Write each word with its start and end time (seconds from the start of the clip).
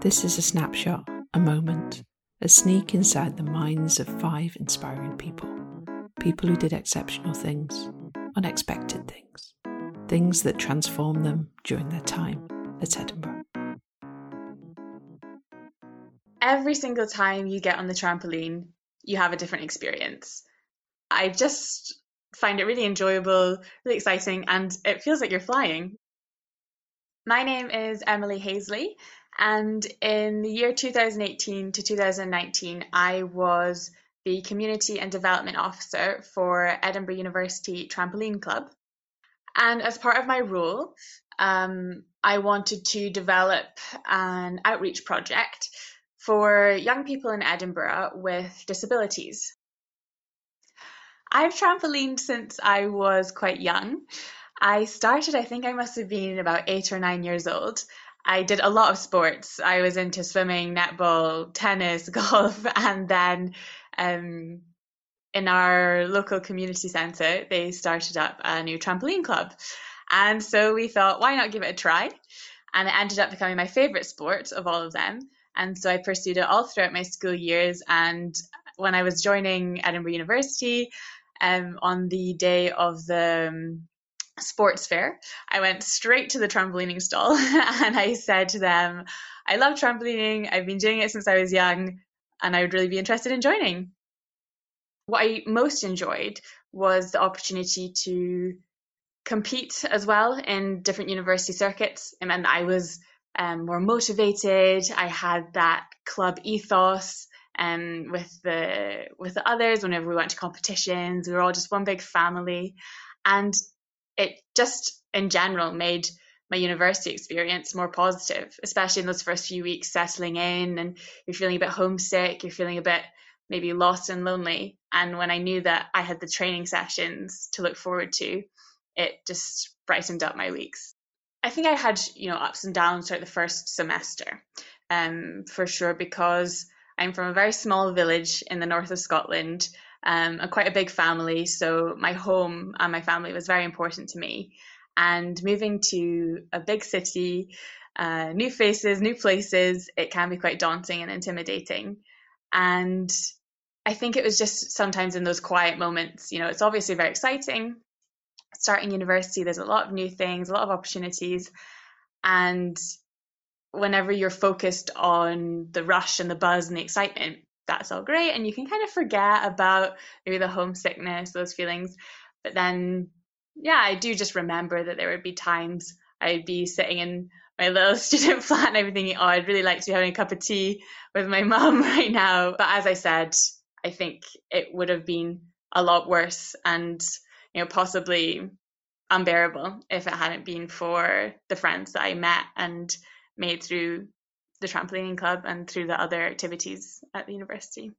This 0.00 0.24
is 0.24 0.38
a 0.38 0.42
snapshot, 0.42 1.06
a 1.34 1.38
moment, 1.38 2.04
a 2.40 2.48
sneak 2.48 2.94
inside 2.94 3.36
the 3.36 3.42
minds 3.42 4.00
of 4.00 4.08
five 4.18 4.56
inspiring 4.58 5.18
people. 5.18 5.46
People 6.18 6.48
who 6.48 6.56
did 6.56 6.72
exceptional 6.72 7.34
things, 7.34 7.90
unexpected 8.34 9.06
things, 9.06 9.52
things 10.08 10.42
that 10.44 10.58
transformed 10.58 11.26
them 11.26 11.50
during 11.64 11.90
their 11.90 12.00
time 12.00 12.48
at 12.80 12.98
Edinburgh. 12.98 13.42
Every 16.40 16.74
single 16.74 17.06
time 17.06 17.46
you 17.46 17.60
get 17.60 17.76
on 17.76 17.86
the 17.86 17.92
trampoline, 17.92 18.68
you 19.04 19.18
have 19.18 19.34
a 19.34 19.36
different 19.36 19.64
experience. 19.64 20.44
I 21.10 21.28
just 21.28 22.00
find 22.34 22.58
it 22.58 22.64
really 22.64 22.86
enjoyable, 22.86 23.58
really 23.84 23.96
exciting, 23.98 24.46
and 24.48 24.74
it 24.82 25.02
feels 25.02 25.20
like 25.20 25.30
you're 25.30 25.40
flying. 25.40 25.98
My 27.26 27.42
name 27.42 27.68
is 27.68 28.02
Emily 28.06 28.40
Hazley, 28.40 28.94
and 29.38 29.84
in 30.00 30.42
the 30.42 30.50
year 30.50 30.72
2018 30.72 31.72
to 31.72 31.82
2019, 31.82 32.84
I 32.92 33.22
was 33.22 33.90
the 34.24 34.42
Community 34.42 35.00
and 35.00 35.10
Development 35.10 35.56
Officer 35.56 36.22
for 36.34 36.78
Edinburgh 36.82 37.14
University 37.14 37.88
Trampoline 37.88 38.40
Club. 38.40 38.70
And 39.56 39.82
as 39.82 39.98
part 39.98 40.18
of 40.18 40.26
my 40.26 40.40
role, 40.40 40.94
um, 41.38 42.04
I 42.22 42.38
wanted 42.38 42.84
to 42.86 43.10
develop 43.10 43.66
an 44.06 44.60
outreach 44.64 45.04
project 45.04 45.70
for 46.18 46.72
young 46.72 47.04
people 47.04 47.30
in 47.30 47.42
Edinburgh 47.42 48.12
with 48.16 48.64
disabilities. 48.66 49.56
I've 51.32 51.54
trampolined 51.54 52.20
since 52.20 52.60
I 52.62 52.88
was 52.88 53.32
quite 53.32 53.60
young. 53.60 54.02
I 54.60 54.84
started, 54.84 55.34
I 55.34 55.44
think 55.44 55.64
I 55.64 55.72
must 55.72 55.96
have 55.96 56.08
been 56.08 56.38
about 56.38 56.64
eight 56.66 56.92
or 56.92 56.98
nine 56.98 57.22
years 57.22 57.46
old, 57.46 57.82
I 58.24 58.42
did 58.42 58.60
a 58.60 58.70
lot 58.70 58.90
of 58.90 58.98
sports. 58.98 59.60
I 59.60 59.80
was 59.80 59.96
into 59.96 60.24
swimming, 60.24 60.74
netball, 60.74 61.50
tennis, 61.52 62.08
golf, 62.10 62.64
and 62.76 63.08
then 63.08 63.54
um, 63.96 64.60
in 65.32 65.48
our 65.48 66.06
local 66.08 66.40
community 66.40 66.88
centre, 66.88 67.46
they 67.48 67.70
started 67.72 68.16
up 68.16 68.40
a 68.44 68.62
new 68.62 68.78
trampoline 68.78 69.24
club. 69.24 69.52
And 70.10 70.42
so 70.42 70.74
we 70.74 70.88
thought, 70.88 71.20
why 71.20 71.36
not 71.36 71.52
give 71.52 71.62
it 71.62 71.70
a 71.70 71.74
try? 71.74 72.10
And 72.74 72.88
it 72.88 72.94
ended 72.94 73.18
up 73.18 73.30
becoming 73.30 73.56
my 73.56 73.66
favourite 73.66 74.06
sport 74.06 74.52
of 74.52 74.66
all 74.66 74.82
of 74.82 74.92
them. 74.92 75.20
And 75.56 75.76
so 75.76 75.90
I 75.90 75.98
pursued 75.98 76.36
it 76.36 76.44
all 76.44 76.64
throughout 76.64 76.92
my 76.92 77.02
school 77.02 77.34
years. 77.34 77.82
And 77.88 78.34
when 78.76 78.94
I 78.94 79.02
was 79.02 79.22
joining 79.22 79.84
Edinburgh 79.84 80.12
University, 80.12 80.90
um, 81.40 81.78
on 81.82 82.08
the 82.08 82.34
day 82.34 82.70
of 82.70 83.04
the 83.06 83.48
um, 83.48 83.88
sports 84.42 84.86
fair, 84.86 85.20
I 85.50 85.60
went 85.60 85.82
straight 85.82 86.30
to 86.30 86.38
the 86.38 86.48
trampolining 86.48 87.00
stall 87.00 87.36
and 87.36 87.98
I 87.98 88.14
said 88.14 88.50
to 88.50 88.58
them, 88.58 89.04
I 89.46 89.56
love 89.56 89.78
trampolining. 89.78 90.52
I've 90.52 90.66
been 90.66 90.78
doing 90.78 91.00
it 91.00 91.10
since 91.10 91.28
I 91.28 91.38
was 91.38 91.52
young 91.52 92.00
and 92.42 92.56
I 92.56 92.62
would 92.62 92.74
really 92.74 92.88
be 92.88 92.98
interested 92.98 93.32
in 93.32 93.40
joining. 93.40 93.92
What 95.06 95.22
I 95.22 95.42
most 95.46 95.84
enjoyed 95.84 96.40
was 96.72 97.10
the 97.10 97.20
opportunity 97.20 97.92
to 98.04 98.54
compete 99.24 99.84
as 99.88 100.06
well 100.06 100.34
in 100.34 100.82
different 100.82 101.10
university 101.10 101.52
circuits. 101.52 102.14
It 102.20 102.26
meant 102.26 102.44
that 102.44 102.54
I 102.54 102.62
was 102.62 103.00
um, 103.38 103.66
more 103.66 103.80
motivated. 103.80 104.84
I 104.96 105.06
had 105.06 105.52
that 105.54 105.86
club 106.04 106.38
ethos 106.42 107.26
um, 107.58 108.06
with 108.10 108.40
the 108.42 109.04
with 109.18 109.34
the 109.34 109.48
others. 109.48 109.82
Whenever 109.82 110.08
we 110.08 110.14
went 110.14 110.30
to 110.30 110.36
competitions, 110.36 111.28
we 111.28 111.34
were 111.34 111.40
all 111.40 111.52
just 111.52 111.70
one 111.70 111.84
big 111.84 112.00
family, 112.00 112.74
and 113.24 113.54
it 114.16 114.40
just 114.56 115.02
in 115.14 115.30
general 115.30 115.72
made 115.72 116.08
my 116.50 116.56
university 116.56 117.10
experience 117.10 117.74
more 117.74 117.88
positive, 117.88 118.58
especially 118.62 119.00
in 119.00 119.06
those 119.06 119.22
first 119.22 119.46
few 119.46 119.62
weeks 119.62 119.92
settling 119.92 120.36
in 120.36 120.78
and 120.78 120.98
you're 121.26 121.34
feeling 121.34 121.56
a 121.56 121.60
bit 121.60 121.68
homesick, 121.68 122.42
you're 122.42 122.50
feeling 122.50 122.78
a 122.78 122.82
bit 122.82 123.02
maybe 123.48 123.72
lost 123.72 124.10
and 124.10 124.24
lonely. 124.24 124.76
And 124.92 125.18
when 125.18 125.30
I 125.30 125.38
knew 125.38 125.60
that 125.62 125.86
I 125.94 126.02
had 126.02 126.20
the 126.20 126.26
training 126.28 126.66
sessions 126.66 127.48
to 127.52 127.62
look 127.62 127.76
forward 127.76 128.12
to, 128.14 128.42
it 128.96 129.12
just 129.26 129.70
brightened 129.86 130.22
up 130.22 130.36
my 130.36 130.50
weeks. 130.50 130.94
I 131.42 131.50
think 131.50 131.66
I 131.66 131.72
had, 131.72 132.00
you 132.14 132.30
know, 132.30 132.36
ups 132.36 132.64
and 132.64 132.74
downs 132.74 133.08
throughout 133.08 133.20
the 133.20 133.26
first 133.26 133.74
semester, 133.74 134.42
um, 134.90 135.44
for 135.50 135.66
sure, 135.66 135.94
because 135.94 136.66
I'm 136.98 137.12
from 137.12 137.28
a 137.28 137.32
very 137.32 137.52
small 137.52 137.92
village 137.92 138.42
in 138.50 138.60
the 138.60 138.66
north 138.66 138.90
of 138.90 138.98
Scotland 138.98 139.68
um, 140.02 140.40
a 140.40 140.48
quite 140.48 140.68
a 140.68 140.72
big 140.72 140.90
family, 140.90 141.46
so 141.46 141.94
my 141.98 142.12
home 142.12 142.74
and 142.78 142.92
my 142.92 143.02
family 143.02 143.32
was 143.32 143.46
very 143.46 143.64
important 143.64 144.10
to 144.10 144.18
me. 144.18 144.52
And 144.96 145.40
moving 145.42 145.80
to 145.90 146.42
a 146.52 146.60
big 146.60 146.84
city, 146.84 147.54
uh, 147.96 148.32
new 148.32 148.50
faces, 148.50 149.00
new 149.00 149.14
places, 149.14 149.90
it 149.96 150.10
can 150.10 150.30
be 150.30 150.36
quite 150.36 150.58
daunting 150.58 151.02
and 151.02 151.10
intimidating. 151.10 151.98
And 152.52 153.10
I 153.84 153.94
think 153.94 154.16
it 154.16 154.24
was 154.24 154.38
just 154.38 154.72
sometimes 154.72 155.16
in 155.16 155.24
those 155.24 155.40
quiet 155.40 155.78
moments, 155.78 156.32
you 156.32 156.38
know, 156.38 156.48
it's 156.48 156.62
obviously 156.62 156.94
very 156.94 157.10
exciting. 157.10 157.76
Starting 158.56 158.90
university, 158.90 159.44
there's 159.44 159.58
a 159.58 159.64
lot 159.64 159.86
of 159.86 159.92
new 159.92 160.10
things, 160.10 160.48
a 160.48 160.52
lot 160.52 160.64
of 160.64 160.70
opportunities. 160.70 161.50
And 162.22 162.76
whenever 163.72 164.12
you're 164.12 164.30
focused 164.30 164.90
on 164.96 165.68
the 165.70 165.84
rush 165.84 166.20
and 166.20 166.30
the 166.30 166.34
buzz 166.34 166.68
and 166.68 166.76
the 166.76 166.82
excitement, 166.82 167.38
that's 167.66 167.92
all 167.92 168.02
great. 168.02 168.32
And 168.32 168.46
you 168.46 168.52
can 168.52 168.66
kind 168.66 168.82
of 168.82 168.90
forget 168.90 169.46
about 169.46 169.92
maybe 170.26 170.38
the 170.38 170.48
homesickness 170.48 171.32
those 171.32 171.54
feelings. 171.54 171.96
But 172.42 172.54
then 172.54 173.10
yeah 173.56 173.80
i 173.82 173.94
do 173.94 174.14
just 174.14 174.34
remember 174.34 174.82
that 174.82 174.96
there 174.96 175.10
would 175.10 175.22
be 175.22 175.32
times 175.32 175.94
i'd 176.20 176.44
be 176.44 176.66
sitting 176.66 176.98
in 176.98 177.28
my 177.58 177.68
little 177.68 177.96
student 177.96 178.42
flat 178.42 178.68
and 178.68 178.76
i'd 178.76 178.86
be 178.86 178.92
thinking 178.92 179.16
oh 179.16 179.26
i'd 179.26 179.48
really 179.48 179.62
like 179.62 179.80
to 179.80 179.86
be 179.86 179.92
having 179.92 180.12
a 180.12 180.14
cup 180.14 180.32
of 180.32 180.38
tea 180.38 180.82
with 181.14 181.26
my 181.26 181.42
mum 181.50 181.82
right 181.82 182.10
now. 182.10 182.52
But 182.56 182.68
as 182.68 182.86
i 182.86 182.94
said 182.94 183.34
i 183.84 183.90
think 183.90 184.22
it 184.50 184.68
would 184.72 184.88
have 184.88 185.06
been 185.06 185.40
a 185.72 185.82
lot 185.82 186.08
worse 186.08 186.54
and 186.64 187.00
you 187.54 187.60
know 187.60 187.66
possibly 187.66 188.50
unbearable 189.10 189.80
if 189.90 190.06
it 190.06 190.12
hadn't 190.12 190.44
been 190.44 190.68
for 190.68 191.34
the 191.48 191.56
friends 191.56 191.92
that 191.92 192.02
i 192.02 192.14
met 192.14 192.44
and 192.56 192.94
made 193.36 193.62
through 193.62 194.06
the 194.60 194.68
trampolining 194.68 195.16
club 195.16 195.42
and 195.46 195.68
through 195.68 195.86
the 195.86 196.00
other 196.00 196.22
activities 196.22 197.02
at 197.14 197.26
the 197.26 197.32
university. 197.32 197.92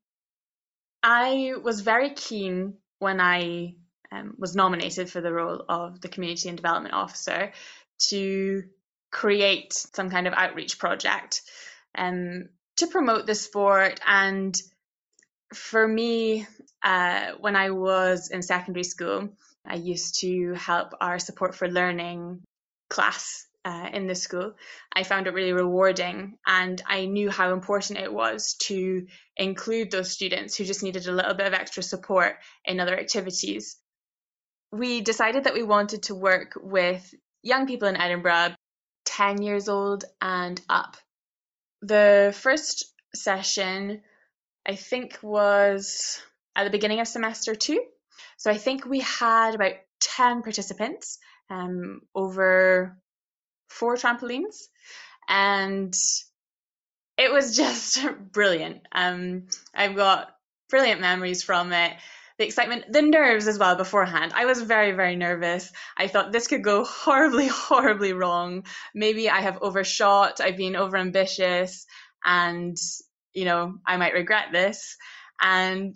I 1.03 1.53
was 1.61 1.81
very 1.81 2.11
keen 2.11 2.75
when 2.99 3.19
I 3.19 3.75
um, 4.11 4.35
was 4.37 4.55
nominated 4.55 5.09
for 5.09 5.21
the 5.21 5.33
role 5.33 5.63
of 5.67 6.01
the 6.01 6.09
Community 6.09 6.49
and 6.49 6.57
Development 6.57 6.93
Officer 6.93 7.51
to 8.09 8.63
create 9.11 9.73
some 9.73 10.09
kind 10.09 10.27
of 10.27 10.33
outreach 10.33 10.77
project 10.79 11.41
um, 11.95 12.49
to 12.77 12.87
promote 12.87 13.25
the 13.25 13.35
sport. 13.35 13.99
And 14.05 14.59
for 15.53 15.87
me, 15.87 16.45
uh, 16.83 17.31
when 17.39 17.55
I 17.55 17.71
was 17.71 18.29
in 18.29 18.41
secondary 18.41 18.83
school, 18.83 19.29
I 19.65 19.75
used 19.75 20.19
to 20.21 20.53
help 20.53 20.93
our 20.99 21.19
support 21.19 21.55
for 21.55 21.67
learning 21.67 22.41
class 22.89 23.45
uh, 23.63 23.89
in 23.93 24.07
the 24.07 24.15
school, 24.15 24.53
I 24.93 25.03
found 25.03 25.27
it 25.27 25.33
really 25.33 25.53
rewarding. 25.53 26.37
And 26.45 26.81
I 26.87 27.05
knew 27.05 27.29
how 27.29 27.53
important 27.53 27.99
it 27.99 28.11
was 28.11 28.55
to 28.63 29.05
include 29.37 29.91
those 29.91 30.11
students 30.11 30.55
who 30.55 30.65
just 30.65 30.83
needed 30.83 31.07
a 31.07 31.11
little 31.11 31.33
bit 31.33 31.47
of 31.47 31.53
extra 31.53 31.83
support 31.83 32.37
in 32.65 32.79
other 32.79 32.97
activities. 32.97 33.77
We 34.71 35.01
decided 35.01 35.43
that 35.43 35.53
we 35.53 35.63
wanted 35.63 36.03
to 36.03 36.15
work 36.15 36.53
with 36.61 37.13
young 37.43 37.67
people 37.67 37.87
in 37.87 37.97
Edinburgh, 37.97 38.55
10 39.05 39.41
years 39.41 39.67
old 39.67 40.05
and 40.21 40.59
up. 40.69 40.97
The 41.81 42.33
first 42.39 42.85
session, 43.13 44.01
I 44.65 44.75
think, 44.75 45.19
was 45.21 46.21
at 46.55 46.63
the 46.63 46.69
beginning 46.69 46.99
of 46.99 47.07
semester 47.07 47.55
two. 47.55 47.83
So 48.37 48.49
I 48.49 48.57
think 48.57 48.85
we 48.85 48.99
had 48.99 49.55
about 49.55 49.73
10 49.99 50.41
participants 50.41 51.19
um, 51.49 52.01
over 52.15 52.97
four 53.71 53.95
trampolines 53.95 54.67
and 55.27 55.95
it 57.17 57.31
was 57.31 57.55
just 57.63 57.99
brilliant. 58.31 58.81
Um, 58.91 59.47
I've 59.73 59.95
got 59.95 60.29
brilliant 60.69 61.01
memories 61.01 61.43
from 61.43 61.71
it. 61.73 61.93
The 62.37 62.45
excitement, 62.45 62.85
the 62.91 63.03
nerves 63.03 63.47
as 63.47 63.59
well 63.59 63.75
beforehand. 63.75 64.31
I 64.35 64.45
was 64.45 64.61
very, 64.61 64.93
very 64.93 65.15
nervous. 65.15 65.71
I 65.95 66.07
thought 66.07 66.31
this 66.31 66.47
could 66.47 66.63
go 66.63 66.83
horribly, 66.85 67.47
horribly 67.47 68.13
wrong. 68.13 68.65
Maybe 68.95 69.29
I 69.29 69.41
have 69.41 69.59
overshot, 69.61 70.41
I've 70.41 70.57
been 70.57 70.73
overambitious, 70.73 71.85
and 72.23 72.77
you 73.33 73.45
know, 73.45 73.75
I 73.85 73.97
might 73.97 74.13
regret 74.13 74.47
this. 74.51 74.97
And 75.41 75.95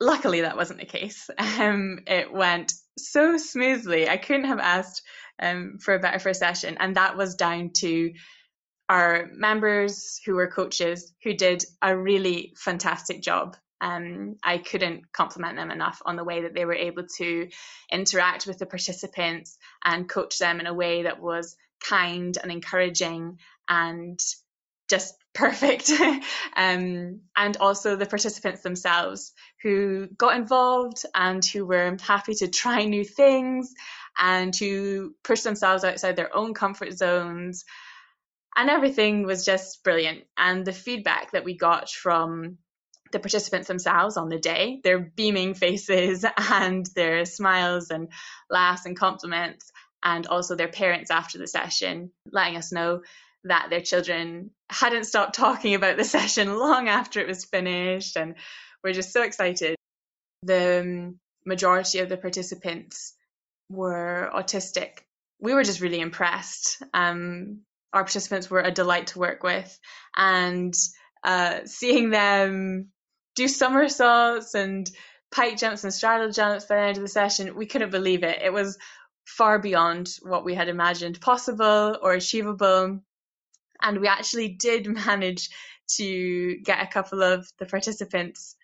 luckily, 0.00 0.42
that 0.42 0.56
wasn't 0.56 0.80
the 0.80 0.86
case. 0.86 1.28
Um, 1.38 2.00
it 2.06 2.32
went 2.32 2.72
so 2.98 3.38
smoothly. 3.38 4.08
I 4.08 4.18
couldn't 4.18 4.44
have 4.44 4.58
asked 4.58 5.02
um, 5.40 5.78
for 5.78 5.94
a 5.94 5.98
better 5.98 6.18
first 6.18 6.40
session. 6.40 6.76
And 6.78 6.96
that 6.96 7.16
was 7.16 7.34
down 7.34 7.70
to 7.76 8.12
our 8.88 9.28
members 9.32 10.20
who 10.24 10.34
were 10.34 10.46
coaches 10.46 11.12
who 11.22 11.34
did 11.34 11.64
a 11.82 11.96
really 11.96 12.54
fantastic 12.56 13.22
job. 13.22 13.56
Um, 13.80 14.36
I 14.42 14.58
couldn't 14.58 15.12
compliment 15.12 15.56
them 15.56 15.70
enough 15.70 16.00
on 16.06 16.16
the 16.16 16.24
way 16.24 16.42
that 16.42 16.54
they 16.54 16.64
were 16.64 16.74
able 16.74 17.04
to 17.18 17.48
interact 17.92 18.46
with 18.46 18.58
the 18.58 18.66
participants 18.66 19.58
and 19.84 20.08
coach 20.08 20.38
them 20.38 20.60
in 20.60 20.66
a 20.66 20.74
way 20.74 21.02
that 21.02 21.20
was 21.20 21.56
kind 21.86 22.36
and 22.40 22.50
encouraging 22.50 23.38
and 23.68 24.18
just 24.88 25.14
perfect. 25.34 25.90
um, 26.56 27.20
and 27.36 27.56
also 27.60 27.96
the 27.96 28.06
participants 28.06 28.62
themselves 28.62 29.32
who 29.62 30.06
got 30.16 30.36
involved 30.36 31.04
and 31.14 31.44
who 31.44 31.66
were 31.66 31.96
happy 32.00 32.34
to 32.34 32.48
try 32.48 32.84
new 32.84 33.04
things 33.04 33.74
and 34.18 34.52
to 34.54 35.14
push 35.22 35.42
themselves 35.42 35.84
outside 35.84 36.16
their 36.16 36.34
own 36.34 36.54
comfort 36.54 36.92
zones. 36.92 37.64
And 38.56 38.70
everything 38.70 39.26
was 39.26 39.44
just 39.44 39.84
brilliant. 39.84 40.24
And 40.36 40.64
the 40.64 40.72
feedback 40.72 41.32
that 41.32 41.44
we 41.44 41.56
got 41.56 41.90
from 41.90 42.58
the 43.12 43.18
participants 43.18 43.68
themselves 43.68 44.16
on 44.16 44.28
the 44.28 44.38
day, 44.38 44.80
their 44.82 44.98
beaming 44.98 45.54
faces 45.54 46.24
and 46.50 46.86
their 46.94 47.24
smiles 47.24 47.90
and 47.90 48.08
laughs 48.50 48.86
and 48.86 48.96
compliments, 48.96 49.70
and 50.02 50.26
also 50.26 50.54
their 50.54 50.68
parents 50.68 51.10
after 51.10 51.38
the 51.38 51.46
session, 51.46 52.10
letting 52.30 52.56
us 52.56 52.72
know 52.72 53.02
that 53.44 53.68
their 53.70 53.80
children 53.80 54.50
hadn't 54.70 55.04
stopped 55.04 55.34
talking 55.34 55.74
about 55.74 55.96
the 55.96 56.04
session 56.16 56.56
long 56.58 56.88
after 56.88 57.20
it 57.20 57.28
was 57.28 57.44
finished. 57.44 58.16
And 58.16 58.36
we're 58.82 58.92
just 58.92 59.12
so 59.12 59.22
excited. 59.22 59.76
The 60.42 60.80
um, 60.80 61.20
majority 61.44 61.98
of 62.00 62.08
the 62.08 62.16
participants 62.16 63.15
were 63.68 64.30
autistic. 64.34 65.00
We 65.40 65.54
were 65.54 65.64
just 65.64 65.80
really 65.80 66.00
impressed. 66.00 66.82
Um, 66.94 67.62
our 67.92 68.04
participants 68.04 68.50
were 68.50 68.60
a 68.60 68.70
delight 68.70 69.08
to 69.08 69.18
work 69.18 69.42
with, 69.42 69.78
and 70.16 70.74
uh, 71.24 71.60
seeing 71.64 72.10
them 72.10 72.88
do 73.34 73.48
somersaults 73.48 74.54
and 74.54 74.90
pike 75.30 75.58
jumps 75.58 75.84
and 75.84 75.92
straddle 75.92 76.30
jumps 76.30 76.64
by 76.64 76.76
the 76.76 76.82
end 76.82 76.96
of 76.96 77.02
the 77.02 77.08
session, 77.08 77.56
we 77.56 77.66
couldn't 77.66 77.90
believe 77.90 78.22
it. 78.22 78.40
It 78.42 78.52
was 78.52 78.78
far 79.26 79.58
beyond 79.58 80.08
what 80.22 80.44
we 80.44 80.54
had 80.54 80.68
imagined 80.68 81.20
possible 81.20 81.98
or 82.02 82.12
achievable. 82.12 83.00
And 83.82 84.00
we 84.00 84.08
actually 84.08 84.48
did 84.48 84.86
manage 85.06 85.50
to 85.96 86.56
get 86.64 86.82
a 86.82 86.90
couple 86.90 87.22
of 87.22 87.46
the 87.58 87.66
participants 87.66 88.56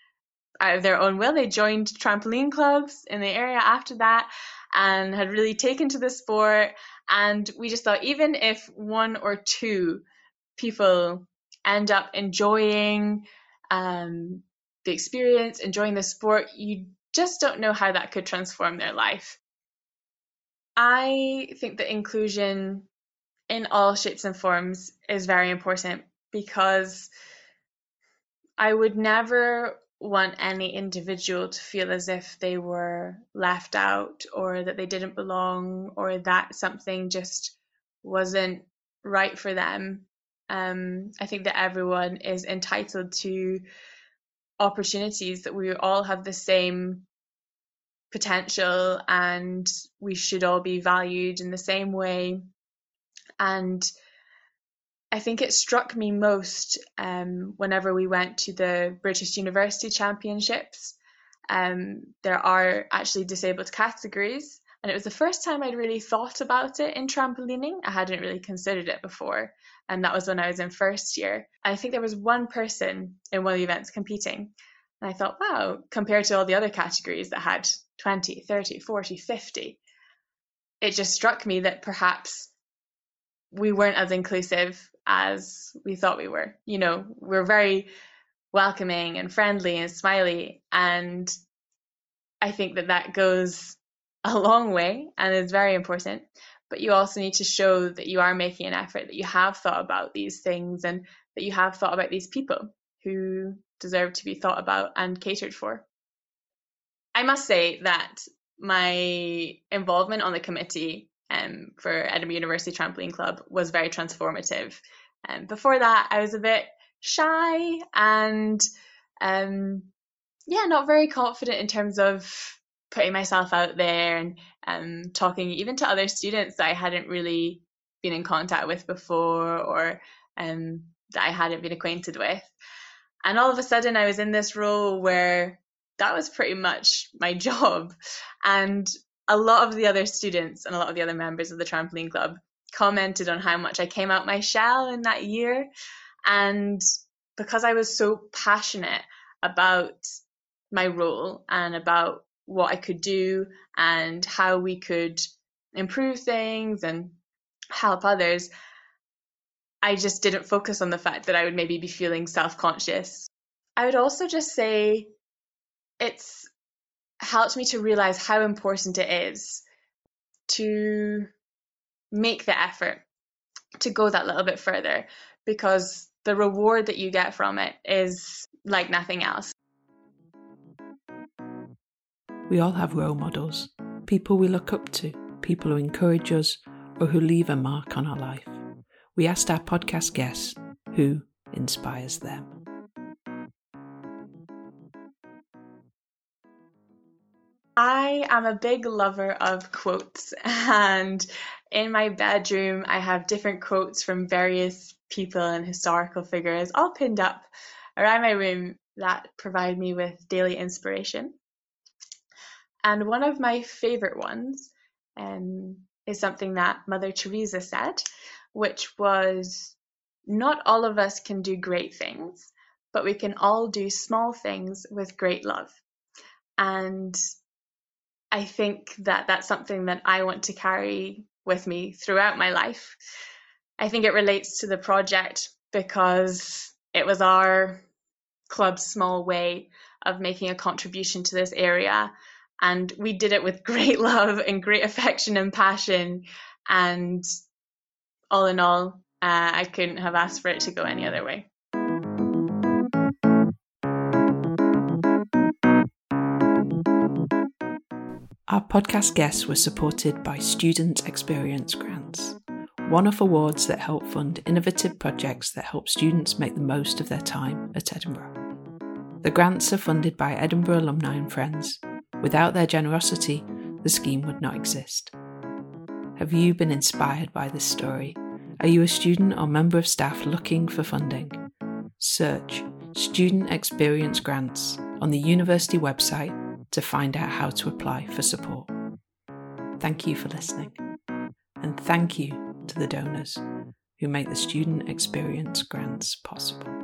out 0.61 0.77
of 0.77 0.83
their 0.83 1.01
own 1.01 1.19
will. 1.19 1.35
They 1.35 1.47
joined 1.47 1.89
trampoline 1.89 2.51
clubs 2.51 3.05
in 3.09 3.21
the 3.21 3.29
area 3.29 3.59
after 3.59 3.97
that 3.97 4.31
and 4.75 5.15
had 5.15 5.33
really 5.33 5.55
taken 5.55 5.89
to 5.91 5.99
the 5.99 6.11
sport. 6.11 6.71
And 7.09 7.49
we 7.59 7.69
just 7.69 7.85
thought, 7.85 8.05
even 8.05 8.35
if 8.35 8.71
one 8.75 9.17
or 9.17 9.37
two 9.37 10.03
people 10.57 11.27
end 11.65 11.91
up 11.91 12.11
enjoying 12.15 13.27
um, 13.71 14.43
the 14.85 14.93
experience, 14.93 15.61
enjoying 15.61 15.95
the 15.95 16.03
sport, 16.03 16.47
you 16.57 16.87
just 17.13 17.41
don't 17.41 17.61
know 17.61 17.73
how 17.73 17.93
that 17.93 18.13
could 18.13 18.27
transform 18.27 18.79
their 18.79 18.93
life. 18.93 19.39
I 20.77 21.49
think 21.59 21.79
that 21.79 21.93
inclusion 21.93 22.85
in 23.49 23.67
all 23.71 23.95
shapes 23.95 24.25
and 24.25 24.35
forms 24.37 24.93
is 25.09 25.27
very 25.27 25.51
important 25.51 26.03
because 26.31 27.11
I 28.57 28.73
would 28.73 28.97
never 28.97 29.77
want 30.03 30.35
any 30.39 30.75
individual 30.75 31.49
to 31.49 31.61
feel 31.61 31.93
as 31.93 32.09
if 32.09 32.39
they 32.41 32.59
were 32.59 33.17
left 33.35 33.77
out 33.77 34.25
or 34.33 34.65
that 34.65 34.77
they 34.77 34.87
didn't 34.87 35.15
belong 35.15 35.93
or 35.97 36.19
that 36.19 36.55
something 36.55 37.09
just 37.09 37.57
wasn't 38.03 38.65
right 39.05 39.39
for 39.39 39.55
them. 39.55 40.07
Um, 40.51 41.13
I 41.21 41.27
think 41.27 41.45
that 41.45 41.59
everyone 41.59 42.17
is 42.17 42.45
entitled 42.45 43.13
to 43.21 43.61
opportunities 44.59 45.43
that 45.43 45.55
we 45.55 45.73
all 45.73 46.03
have 46.03 46.25
the 46.25 46.33
same 46.33 47.03
potential 48.11 49.01
and 49.09 49.67
we 50.01 50.15
should 50.15 50.45
all 50.45 50.61
be 50.61 50.81
valued 50.81 51.41
in 51.41 51.51
the 51.51 51.59
same 51.59 51.93
way 51.93 52.43
and 53.39 53.91
I 55.13 55.19
think 55.19 55.43
it 55.43 55.53
struck 55.53 55.95
me 55.95 56.11
most 56.11 56.79
um, 56.97 57.53
whenever 57.59 57.93
we 57.93 58.07
went 58.07 58.39
to 58.39 58.55
the 58.55 58.97
British 59.03 59.37
University 59.37 59.91
Championships. 59.91 60.95
Um, 61.51 62.15
there 62.23 62.39
are 62.39 62.87
actually 62.91 63.27
disabled 63.27 63.71
categories, 63.71 64.59
and 64.83 64.91
it 64.91 64.95
was 64.95 65.05
the 65.05 65.11
first 65.11 65.45
time 65.45 65.63
I'd 65.63 65.77
really 65.77 66.01
thought 66.01 66.41
about 66.41 66.81
it 66.81 66.97
in 66.97 67.09
trampolining. 67.09 67.81
I 67.85 67.91
hadn't 67.91 68.23
really 68.23 68.39
considered 68.39 68.89
it 68.89 69.03
before, 69.03 69.53
and 69.87 70.03
that 70.03 70.15
was 70.15 70.29
when 70.29 70.41
I 70.41 70.49
was 70.49 70.61
in 70.61 70.71
first 70.71 71.19
year. 71.19 71.47
I 71.63 71.77
think 71.77 71.93
there 71.93 72.01
was 72.01 72.17
one 72.17 72.47
person 72.47 73.17
in 73.31 73.45
one 73.45 73.53
of 73.53 73.59
the 73.59 73.65
events 73.65 73.91
competing, 73.91 74.53
and 75.03 75.11
I 75.11 75.13
thought, 75.13 75.37
wow, 75.39 75.81
compared 75.91 76.25
to 76.27 76.39
all 76.39 76.47
the 76.47 76.55
other 76.55 76.71
categories 76.71 77.31
that 77.31 77.41
had 77.41 77.69
20, 77.99 78.45
30, 78.49 78.79
40, 78.79 79.19
50, 79.19 79.79
it 80.81 80.93
just 80.93 81.13
struck 81.13 81.45
me 81.45 81.61
that 81.61 81.83
perhaps 81.83 82.49
we 83.53 83.71
weren't 83.71 83.97
as 83.97 84.11
inclusive 84.11 84.91
as 85.07 85.77
we 85.85 85.95
thought 85.95 86.19
we 86.19 86.29
were. 86.29 86.57
You 86.65 86.79
know, 86.79 87.05
we're 87.19 87.45
very 87.45 87.89
welcoming 88.53 89.19
and 89.19 89.33
friendly 89.33 89.77
and 89.77 89.91
smiley. 89.91 90.63
And 90.73 91.31
I 92.41 92.51
think 92.51 92.77
that 92.77 92.89
that 92.89 93.15
goes 93.15 93.77
a 94.25 94.39
long 94.39 94.73
way 94.73 95.09
and 95.19 95.35
is 95.35 95.53
very 95.53 95.75
important. 95.75 96.23
But 96.71 96.81
you 96.81 96.93
also 96.93 97.21
need 97.21 97.35
to 97.35 97.45
show 97.45 97.89
that 97.89 98.07
you 98.07 98.21
are 98.21 98.35
making 98.35 98.67
an 98.67 98.73
effort, 98.73 99.07
that 99.07 99.15
you 99.15 99.25
have 99.25 99.59
thought 99.59 99.81
about 99.81 100.15
these 100.15 100.41
things 100.41 100.85
and 100.85 101.07
that 101.37 101.45
you 101.45 101.53
have 101.53 101.77
thought 101.77 101.93
about 101.93 102.09
these 102.09 102.29
people 102.29 102.75
who 103.05 103.55
deserve 103.81 104.15
to 104.15 104.25
be 104.25 104.35
thought 104.35 104.59
about 104.59 104.93
and 104.97 105.21
catered 105.21 105.55
for. 105.55 105.85
I 107.15 107.25
must 107.25 107.47
say 107.47 107.81
that 107.83 108.23
my 108.59 109.59
involvement 109.71 110.23
on 110.23 110.33
the 110.33 110.41
committee 110.41 111.11
um, 111.33 111.69
for 111.79 111.91
Edinburgh 111.93 112.35
University 112.35 112.77
Trampoline 112.77 113.13
Club 113.13 113.43
was 113.49 113.71
very 113.71 113.89
transformative. 113.89 114.79
And 115.27 115.43
um, 115.43 115.47
before 115.47 115.79
that, 115.79 116.09
I 116.11 116.21
was 116.21 116.35
a 116.35 116.39
bit 116.39 116.65
shy 117.01 117.81
and 117.95 118.61
um, 119.21 119.85
yeah, 120.47 120.65
not 120.67 120.87
very 120.87 121.09
confident 121.09 121.59
in 121.59 121.67
terms 121.69 121.99
of 121.99 122.31
putting 122.91 123.13
myself 123.13 123.53
out 123.53 123.77
there 123.77 124.19
and 124.19 124.39
um, 124.67 125.13
talking 125.15 125.51
even 125.51 125.77
to 125.77 125.89
other 125.89 126.09
students 126.09 126.57
that 126.57 126.69
I 126.69 126.75
hadn't 126.75 127.09
really 127.09 127.63
been 128.03 128.13
in 128.13 128.25
contact 128.25 128.67
with 128.67 128.87
before 128.87 129.59
or 129.59 130.01
um, 130.37 130.83
that 131.13 131.27
I 131.27 131.31
hadn't 131.31 131.63
been 131.63 131.73
acquainted 131.73 132.17
with. 132.17 132.43
And 133.25 133.39
all 133.39 133.51
of 133.51 133.59
a 133.59 133.63
sudden, 133.63 133.97
I 133.97 134.07
was 134.07 134.19
in 134.19 134.33
this 134.33 134.57
role 134.57 135.01
where 135.01 135.61
that 135.99 136.15
was 136.15 136.29
pretty 136.29 136.55
much 136.55 137.09
my 137.19 137.33
job. 137.49 137.95
And 138.45 138.87
a 139.33 139.37
lot 139.37 139.67
of 139.67 139.75
the 139.75 139.87
other 139.87 140.05
students 140.05 140.67
and 140.67 140.75
a 140.75 140.79
lot 140.79 140.91
of 140.91 140.95
the 140.95 141.01
other 141.01 141.15
members 141.15 141.51
of 141.51 141.59
the 141.59 141.65
trampoline 141.65 142.11
club 142.11 142.37
commented 142.71 143.31
on 143.31 143.39
how 143.39 143.57
much 143.57 143.81
I 143.81 143.87
came 143.87 144.11
out 144.11 144.27
my 144.27 144.41
shell 144.41 144.93
in 144.93 145.03
that 145.03 145.25
year. 145.25 145.71
And 146.27 146.83
because 147.39 147.65
I 147.65 147.73
was 147.73 147.97
so 147.97 148.21
passionate 148.31 149.01
about 149.43 150.07
my 150.71 150.87
role 150.87 151.47
and 151.49 151.75
about 151.75 152.25
what 152.45 152.73
I 152.73 152.77
could 152.77 153.01
do 153.01 153.47
and 153.75 154.23
how 154.23 154.59
we 154.59 154.81
could 154.81 155.19
improve 155.73 156.21
things 156.21 156.85
and 156.85 157.13
help 157.71 158.05
others, 158.05 158.51
I 159.83 159.97
just 159.97 160.23
didn't 160.23 160.45
focus 160.45 160.83
on 160.83 160.91
the 160.91 160.99
fact 160.99 161.27
that 161.27 161.37
I 161.37 161.45
would 161.45 161.57
maybe 161.57 161.79
be 161.79 161.89
feeling 161.89 162.27
self 162.27 162.59
conscious. 162.59 163.27
I 163.79 163.87
would 163.87 163.95
also 163.95 164.29
just 164.29 164.55
say 164.55 165.09
it's 165.99 166.47
helped 167.23 167.57
me 167.57 167.65
to 167.67 167.81
realize 167.81 168.19
how 168.19 168.43
important 168.43 168.99
it 168.99 169.33
is 169.33 169.63
to 170.49 171.27
make 172.11 172.45
the 172.45 172.61
effort 172.61 173.01
to 173.81 173.91
go 173.91 174.11
that 174.11 174.27
little 174.27 174.45
bit 174.45 174.59
further 174.59 175.07
because 175.47 176.09
the 176.25 176.37
reward 176.37 176.87
that 176.87 176.99
you 176.99 177.11
get 177.11 177.35
from 177.35 177.59
it 177.59 177.75
is 177.85 178.47
like 178.65 178.91
nothing 178.91 179.23
else. 179.23 179.53
We 182.51 182.61
all 182.61 182.73
have 182.73 182.95
role 182.95 183.15
models, 183.15 183.71
people 184.07 184.37
we 184.37 184.49
look 184.49 184.73
up 184.73 184.91
to, 184.93 185.13
people 185.41 185.71
who 185.71 185.79
encourage 185.79 186.33
us 186.33 186.59
or 187.01 187.07
who 187.07 187.21
leave 187.21 187.49
a 187.49 187.57
mark 187.57 187.97
on 187.97 188.07
our 188.07 188.19
life. 188.19 188.47
We 189.17 189.27
asked 189.27 189.51
our 189.51 189.61
podcast 189.61 190.13
guests 190.13 190.55
who 190.95 191.23
inspires 191.55 192.19
them. 192.19 192.62
Am 198.39 198.47
a 198.47 198.57
big 198.57 198.87
lover 198.87 199.33
of 199.33 199.73
quotes, 199.73 200.35
and 200.45 201.25
in 201.73 201.93
my 201.93 202.11
bedroom, 202.11 202.85
I 202.89 203.01
have 203.01 203.29
different 203.29 203.63
quotes 203.63 204.03
from 204.03 204.29
various 204.29 204.95
people 205.11 205.43
and 205.43 205.67
historical 205.67 206.25
figures 206.25 206.73
all 206.75 206.93
pinned 206.93 207.21
up 207.21 207.43
around 207.97 208.23
my 208.23 208.33
room 208.33 208.77
that 208.99 209.29
provide 209.39 209.79
me 209.79 209.95
with 209.95 210.29
daily 210.29 210.57
inspiration. 210.57 211.35
And 212.85 213.07
one 213.09 213.23
of 213.25 213.41
my 213.41 213.63
favorite 213.63 214.19
ones 214.19 214.71
um, 215.17 215.79
is 216.07 216.21
something 216.21 216.55
that 216.55 216.81
Mother 216.89 217.13
Teresa 217.13 217.61
said, 217.61 218.03
which 218.55 218.99
was 218.99 219.75
Not 220.27 220.63
all 220.67 220.85
of 220.85 220.99
us 220.99 221.21
can 221.21 221.43
do 221.43 221.57
great 221.57 221.95
things, 221.95 222.53
but 222.93 223.05
we 223.05 223.15
can 223.15 223.35
all 223.35 223.69
do 223.69 223.91
small 223.91 224.33
things 224.33 224.87
with 224.91 225.17
great 225.17 225.45
love. 225.45 225.71
And 226.59 227.17
I 228.33 228.45
think 228.45 228.95
that 229.01 229.27
that's 229.27 229.47
something 229.47 229.85
that 229.85 230.01
I 230.07 230.23
want 230.23 230.45
to 230.45 230.55
carry 230.55 231.27
with 231.45 231.67
me 231.67 231.93
throughout 231.93 232.39
my 232.39 232.51
life. 232.51 232.97
I 233.79 233.91
think 233.91 234.07
it 234.07 234.15
relates 234.15 234.61
to 234.61 234.67
the 234.67 234.79
project 234.79 235.51
because 235.71 236.73
it 236.95 237.05
was 237.05 237.21
our 237.21 237.83
club's 238.49 238.85
small 238.85 239.25
way 239.25 239.69
of 240.05 240.19
making 240.19 240.49
a 240.49 240.55
contribution 240.55 241.25
to 241.25 241.35
this 241.35 241.53
area. 241.53 242.11
And 242.61 242.91
we 242.97 243.13
did 243.13 243.33
it 243.33 243.45
with 243.45 243.65
great 243.73 244.01
love 244.01 244.39
and 244.39 244.63
great 244.63 244.85
affection 244.85 245.37
and 245.37 245.53
passion. 245.53 246.25
And 246.67 247.23
all 248.31 248.47
in 248.47 248.61
all, 248.61 249.03
uh, 249.21 249.51
I 249.55 249.65
couldn't 249.65 249.99
have 249.99 250.15
asked 250.15 250.41
for 250.41 250.49
it 250.49 250.61
to 250.61 250.71
go 250.71 250.85
any 250.85 251.07
other 251.07 251.23
way. 251.23 251.52
Our 258.53 258.61
podcast 258.61 259.15
guests 259.15 259.47
were 259.47 259.55
supported 259.55 260.23
by 260.23 260.37
Student 260.37 261.09
Experience 261.09 261.75
Grants, 261.75 262.37
one 262.91 263.07
off 263.07 263.23
awards 263.23 263.67
that 263.67 263.81
help 263.81 264.07
fund 264.07 264.43
innovative 264.45 264.99
projects 264.99 265.53
that 265.53 265.65
help 265.65 265.89
students 265.89 266.39
make 266.39 266.55
the 266.55 266.61
most 266.61 267.01
of 267.01 267.09
their 267.09 267.23
time 267.23 267.73
at 267.75 267.97
Edinburgh. 267.97 268.35
The 269.23 269.31
grants 269.31 269.73
are 269.73 269.79
funded 269.79 270.19
by 270.19 270.35
Edinburgh 270.35 270.81
alumni 270.81 271.15
and 271.15 271.33
friends. 271.33 271.81
Without 272.21 272.53
their 272.53 272.67
generosity, 272.67 273.43
the 273.85 273.89
scheme 273.89 274.21
would 274.27 274.43
not 274.43 274.55
exist. 274.55 275.11
Have 276.19 276.35
you 276.35 276.53
been 276.53 276.71
inspired 276.71 277.33
by 277.33 277.49
this 277.49 277.65
story? 277.65 278.15
Are 278.61 278.69
you 278.69 278.83
a 278.83 278.87
student 278.87 279.33
or 279.39 279.47
member 279.47 279.79
of 279.79 279.89
staff 279.89 280.27
looking 280.27 280.69
for 280.69 280.83
funding? 280.83 281.31
Search 282.01 282.63
Student 282.95 283.51
Experience 283.51 284.21
Grants 284.21 284.77
on 285.01 285.09
the 285.09 285.19
university 285.19 285.79
website 285.79 286.42
to 286.73 286.81
find 286.81 287.17
out 287.17 287.29
how 287.29 287.51
to 287.51 287.69
apply 287.69 288.07
for 288.07 288.23
support. 288.23 288.69
Thank 289.79 290.07
you 290.07 290.17
for 290.17 290.29
listening, 290.29 290.73
and 291.63 291.79
thank 291.81 292.19
you 292.19 292.55
to 292.67 292.75
the 292.79 292.87
donors 292.87 293.39
who 294.01 294.09
make 294.09 294.29
the 294.29 294.37
Student 294.37 294.89
Experience 294.89 295.63
Grants 295.63 296.17
possible. 296.17 296.82